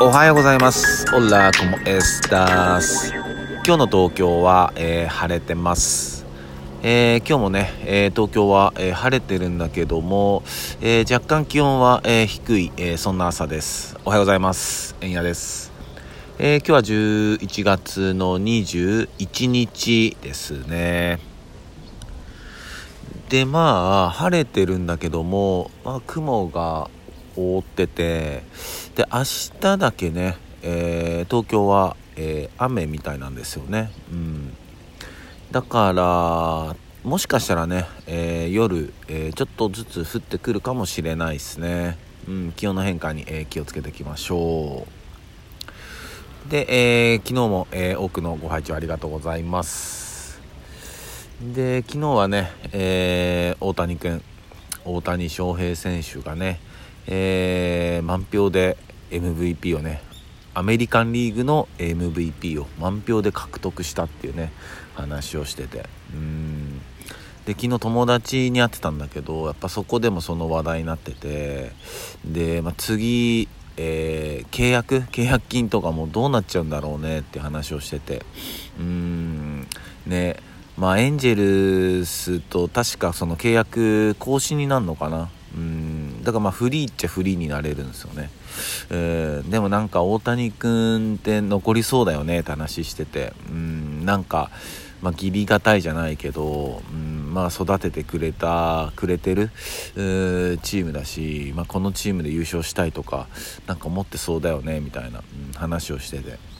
[0.00, 1.06] おはようございます。
[1.14, 3.12] オラコモエスタス。
[3.64, 6.26] 今日の東京は、えー晴れてます。
[6.82, 10.42] えー今日もね、えー東京は、えー晴れてるんだけども、
[10.80, 13.96] えー若干気温は、えー低い、えーそんな朝です。
[14.04, 14.96] おはようございます。
[15.00, 15.72] えんやです。
[16.38, 16.82] えー今日は
[17.38, 21.20] 11月の21日ですね。
[23.28, 26.90] でまあ晴れてるんだけども、まあ、雲が
[27.36, 28.42] 覆ってて
[28.94, 29.22] で明
[29.60, 34.56] 日だけね、えー東京は、えー雨みたいなんですよね、うん、
[35.50, 41.98] だからもしかしたらね、えー夜、えーちょっとずつ降ってくるかもしれないですね、
[42.28, 44.86] うん、気温の変化に、えー気をつけていきましょ
[46.46, 46.50] う。
[46.50, 46.66] で、
[47.12, 50.40] えー昨日も、えー多くのご拝聴ありがとうございます。
[51.54, 54.22] で昨日はね、えー大谷君
[54.86, 56.60] 大谷翔平選手がね、
[57.06, 58.76] えー満票で
[59.10, 60.02] MVP をね
[60.54, 64.52] アメリカンリーグの MVP を満票で獲得したっていうね
[64.94, 65.88] 話をしてて。
[66.12, 66.80] うん。
[67.44, 71.72] で昨日友達に会ってたんだけどやっぱそこでもその話題になってて
[72.24, 78.24] で、まあ、次、えー契約契約金とかもどうなっちゃうんだろうねって話をしてて。
[78.78, 79.66] うん。
[80.06, 80.36] ね
[80.76, 85.30] まあエンジェルスと確かその契約更新になるのかな
[86.24, 88.30] だからまあフリーっちゃフリーになれるんですよね、
[88.90, 94.50] えーでもなんか大谷君って残りそうだよねって話しててうんなんか
[95.02, 99.50] まあ、義理がたいじゃないけど、うん、まあ育ててくれたくれてる
[99.96, 103.26] うーチームだし、まあ、このチームで優勝したいとか
[103.66, 106.53] なんか思ってそうだよねみたいな、うん話をしてて。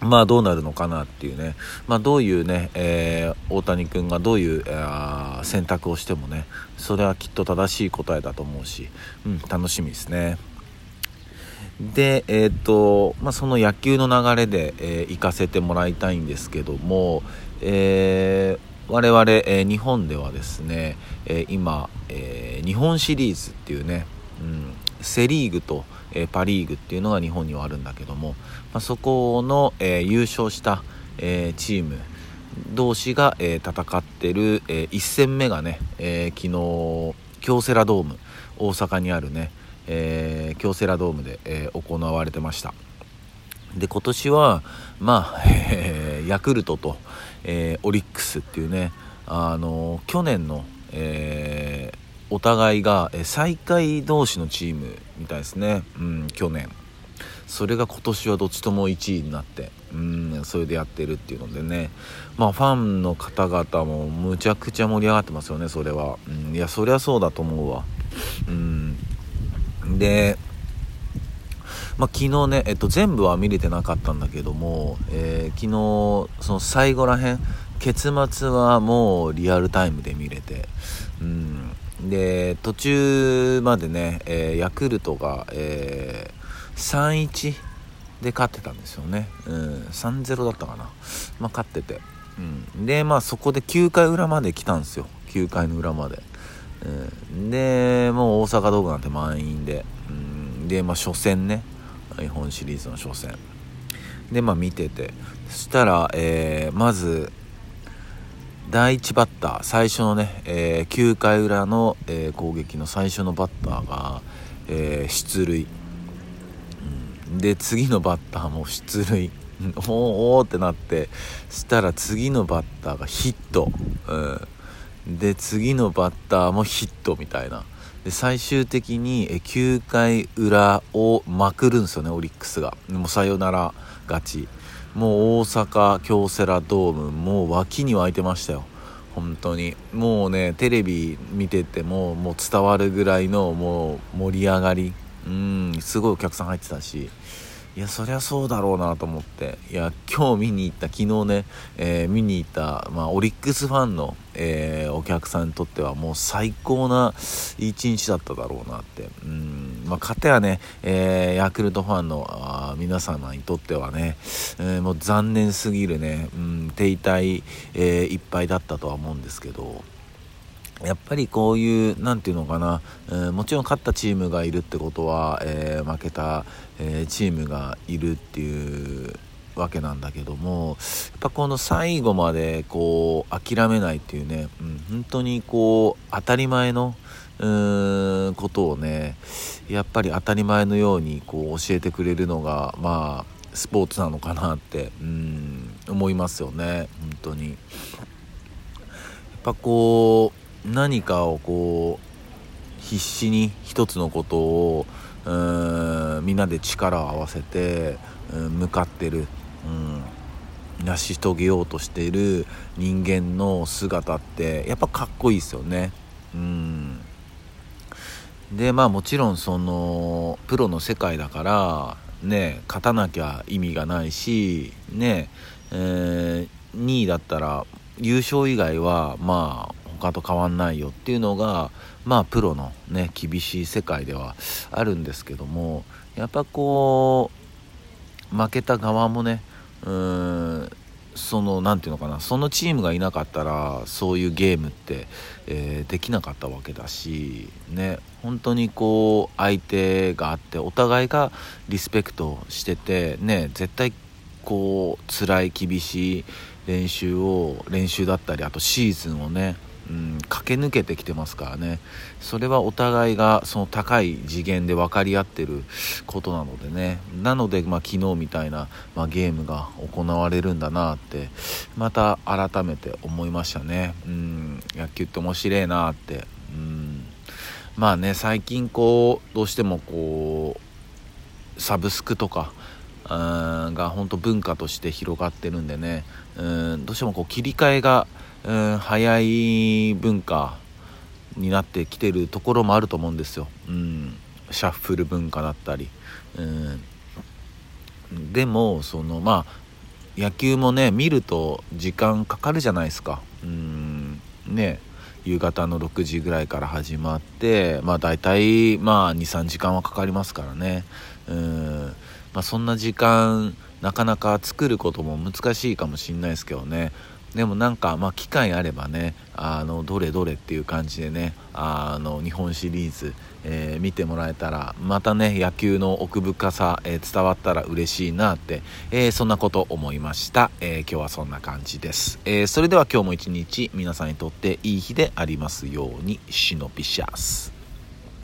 [0.00, 1.54] まあどうなるのかなっていうね、
[1.86, 8.88] まあ、どういうね、えー大谷君がどういうあー選択をしてもねそれはきっと正しい答えだと思うし、
[9.26, 10.38] うん、楽しみですね。
[11.80, 17.22] で、えーとまあ、その野球の流れで、えー行かせてもらいたいんですけども、
[17.60, 20.96] えー我々、えー日本ではですね、
[21.26, 24.06] え今、え日本シリーズっていうね、
[24.40, 28.30] うん、セ・リーグと、えーパ・リーグっていうのが日本にはあるんだけども、
[28.72, 30.82] まあ、そこの、えー優勝した、
[31.18, 31.98] えーチーム
[32.74, 38.18] 同士が、えー戦ってる、え1戦目がね、えー昨日京セラドーム
[38.58, 39.50] 大阪にあるね、
[39.86, 42.72] えー京セラドームで、えー行われてました。
[43.76, 44.62] で今年は
[45.00, 46.96] まあ、え ーヤクルトと、
[47.42, 48.92] えーオリックスっていうね
[49.26, 52.03] あの去年の、えー
[52.34, 56.68] お互いが最下位同士のチームみたいですね、うん、去年。
[57.46, 61.90] それが今年はどっちとも1位になってうんそれでやってるっていうのでね。
[62.36, 67.84] まあファンの方々もむちゃくちゃ盛り上がってますよねそれは、うん、いやそりゃそうだと思うわ。
[68.48, 68.96] うん。
[69.96, 70.36] で
[71.96, 77.38] まあ、昨日ね、えっと、全部は見れてなかったんだけども、えー昨日その最後らへん
[77.78, 80.68] 結末はもうリアルタイムで見れて、
[81.20, 86.44] うん、で途中までね、えーヤクルトが、えー
[86.76, 87.54] 3-1
[88.20, 90.84] で勝ってたんですよね、うん、3-0だったかな、
[91.38, 92.00] まあ、勝ってて、
[92.76, 95.06] うん、でまあそこで9回裏まで来たんですよ。
[95.28, 96.22] 9回の裏まで、
[97.32, 101.62] うん、でもう大阪ドームなんて満員で、うん、でまあ初戦ね。
[102.18, 103.36] 日本シリーズの初戦。
[104.32, 105.12] でまあ見てて。
[105.48, 107.32] そしたら、えーまず
[108.70, 114.22] 第1バッター最初のね、えー9回裏の、えー攻撃の最初のバッターが、
[114.68, 115.66] えー出塁、
[117.30, 117.38] うん。
[117.38, 119.30] で次のバッターも出塁。
[119.76, 121.08] おーおってなって
[121.50, 123.70] したら次のバッターがヒット、
[124.08, 127.64] うん、で次のバッターもヒットみたいな。
[128.04, 132.76] で最終的にえ9回裏をまくるんですよねオリックスが。
[132.90, 133.74] もうサヨナラ
[134.08, 134.48] 勝ち。
[134.94, 138.64] もう大阪京セラドームもう脇に湧いてましたよ。
[139.14, 139.76] 本当に。
[139.92, 144.92] もうねテレビ見ててももう伝わるぐらいのもう盛り上がり。
[145.26, 147.10] うんすごいお客さん入ってたし。
[147.76, 149.58] いやそりゃそうだろうなと思って。
[149.68, 151.44] いや今日見に行った昨日ね、
[151.76, 157.14] えー見に行った、まあ、オリックスファンの、えーお客さんにとってはもう最高な
[157.58, 159.08] 一日だっただろうなって。
[159.24, 162.24] うんまあかたやね、えーヤクルトファンの
[162.76, 164.16] 皆様にとってはね、
[164.58, 167.42] えーもう残念すぎるね、うん、手痛い、
[167.74, 169.82] えーいっぱいだったとは思うんですけど
[170.82, 176.44] やっぱりこういう何て言うのかな、えーもちろん勝ったチームがいるってことは、えー負けた、
[176.78, 179.14] えーチームがいるっていう
[179.56, 180.76] わけなんだけども
[181.10, 186.94] やっぱこの最後までこう諦めないっていうね、うん、本当にこう当たり前の
[187.38, 189.16] うんことをね
[189.68, 197.56] やっぱり当たり前のようにこう教えてくれるのがまあスポーツなのかなってうん思いますよね本当にやっ
[199.42, 200.32] ぱこ
[200.64, 204.86] う何かをこう必死に一つのことを
[205.24, 207.96] うんみんなで力を合わせて
[208.32, 209.26] うん向かってる、
[210.80, 212.46] うん、成し遂げようとしている
[212.76, 215.92] 人間の姿ってやっぱかっこいいですよね。
[216.34, 216.93] うん
[218.52, 225.28] でまあもちろんそのプロの世界だからね勝たなきゃ意味がないしね
[225.72, 227.66] えー、2位だったら
[227.98, 231.70] 優勝以外はまあ他と変わんないよっていうのが
[232.04, 234.36] まあプロのね厳しい世界では
[234.70, 237.30] あるんですけどもやっぱこ
[238.32, 239.42] う負けた側もね
[239.82, 240.53] うーん
[241.14, 242.20] その何て言うのかな。
[242.20, 245.06] そのチームがいなかったらそういうゲームって、
[245.46, 247.98] えー、できなかったわけだしね。
[248.22, 251.32] 本当にこう相手があってお互いが
[251.68, 253.50] リスペクトしててね。
[253.54, 253.92] 絶対
[254.44, 256.24] こう辛い厳しい
[256.66, 259.56] 練習を練習だったりあとシーズンをね
[259.88, 261.78] うん、駆け抜けてきてますからね。
[262.20, 265.64] それはお互いがその高い次元で分かり合ってる
[266.06, 267.00] ことなのでね。
[267.22, 271.28] なので、まあ、昨日みたいな、まあ、ゲームが行われるんだなって
[271.76, 277.04] また改めて思いましたね、うん、野球って面白いなって、うん、
[277.76, 282.52] まあね最近こうどうしてもこうサブスクとか
[283.08, 286.04] が本当文化として広がってるんでね。
[286.36, 288.06] うんどうしてもこう切り替えが
[288.44, 290.58] うん早い文化
[291.36, 294.16] になってきてるところもあると思うんですよ、うん、
[294.50, 295.88] シャッフル文化だったり、
[296.36, 296.82] うん、
[298.32, 299.64] でもそのまあ
[300.16, 303.20] 野球もね見ると時間かかるじゃないですか。
[303.42, 304.80] うんね。
[305.24, 310.84] 夕方の6時ぐらいから始まってまあ大体まあ23時間はかかりますからね。
[311.28, 311.94] うん、
[312.34, 316.92] まあ、そんな時間なかなか作ることも難しいかもしんないですけどね。
[317.34, 323.12] でもなんか、まあ、機会あればねあのどれどれっていう感じでねあの日本シリーズ、
[323.44, 337.53] えー、見てもらえたらまたね野球の奥深さ、えー、伝わったら嬉しいなって、えー、そんなこと思いました、え今日はそんな感じです、えそれでは今日も一日皆さんにとっていい日でありますようにシノピシャス。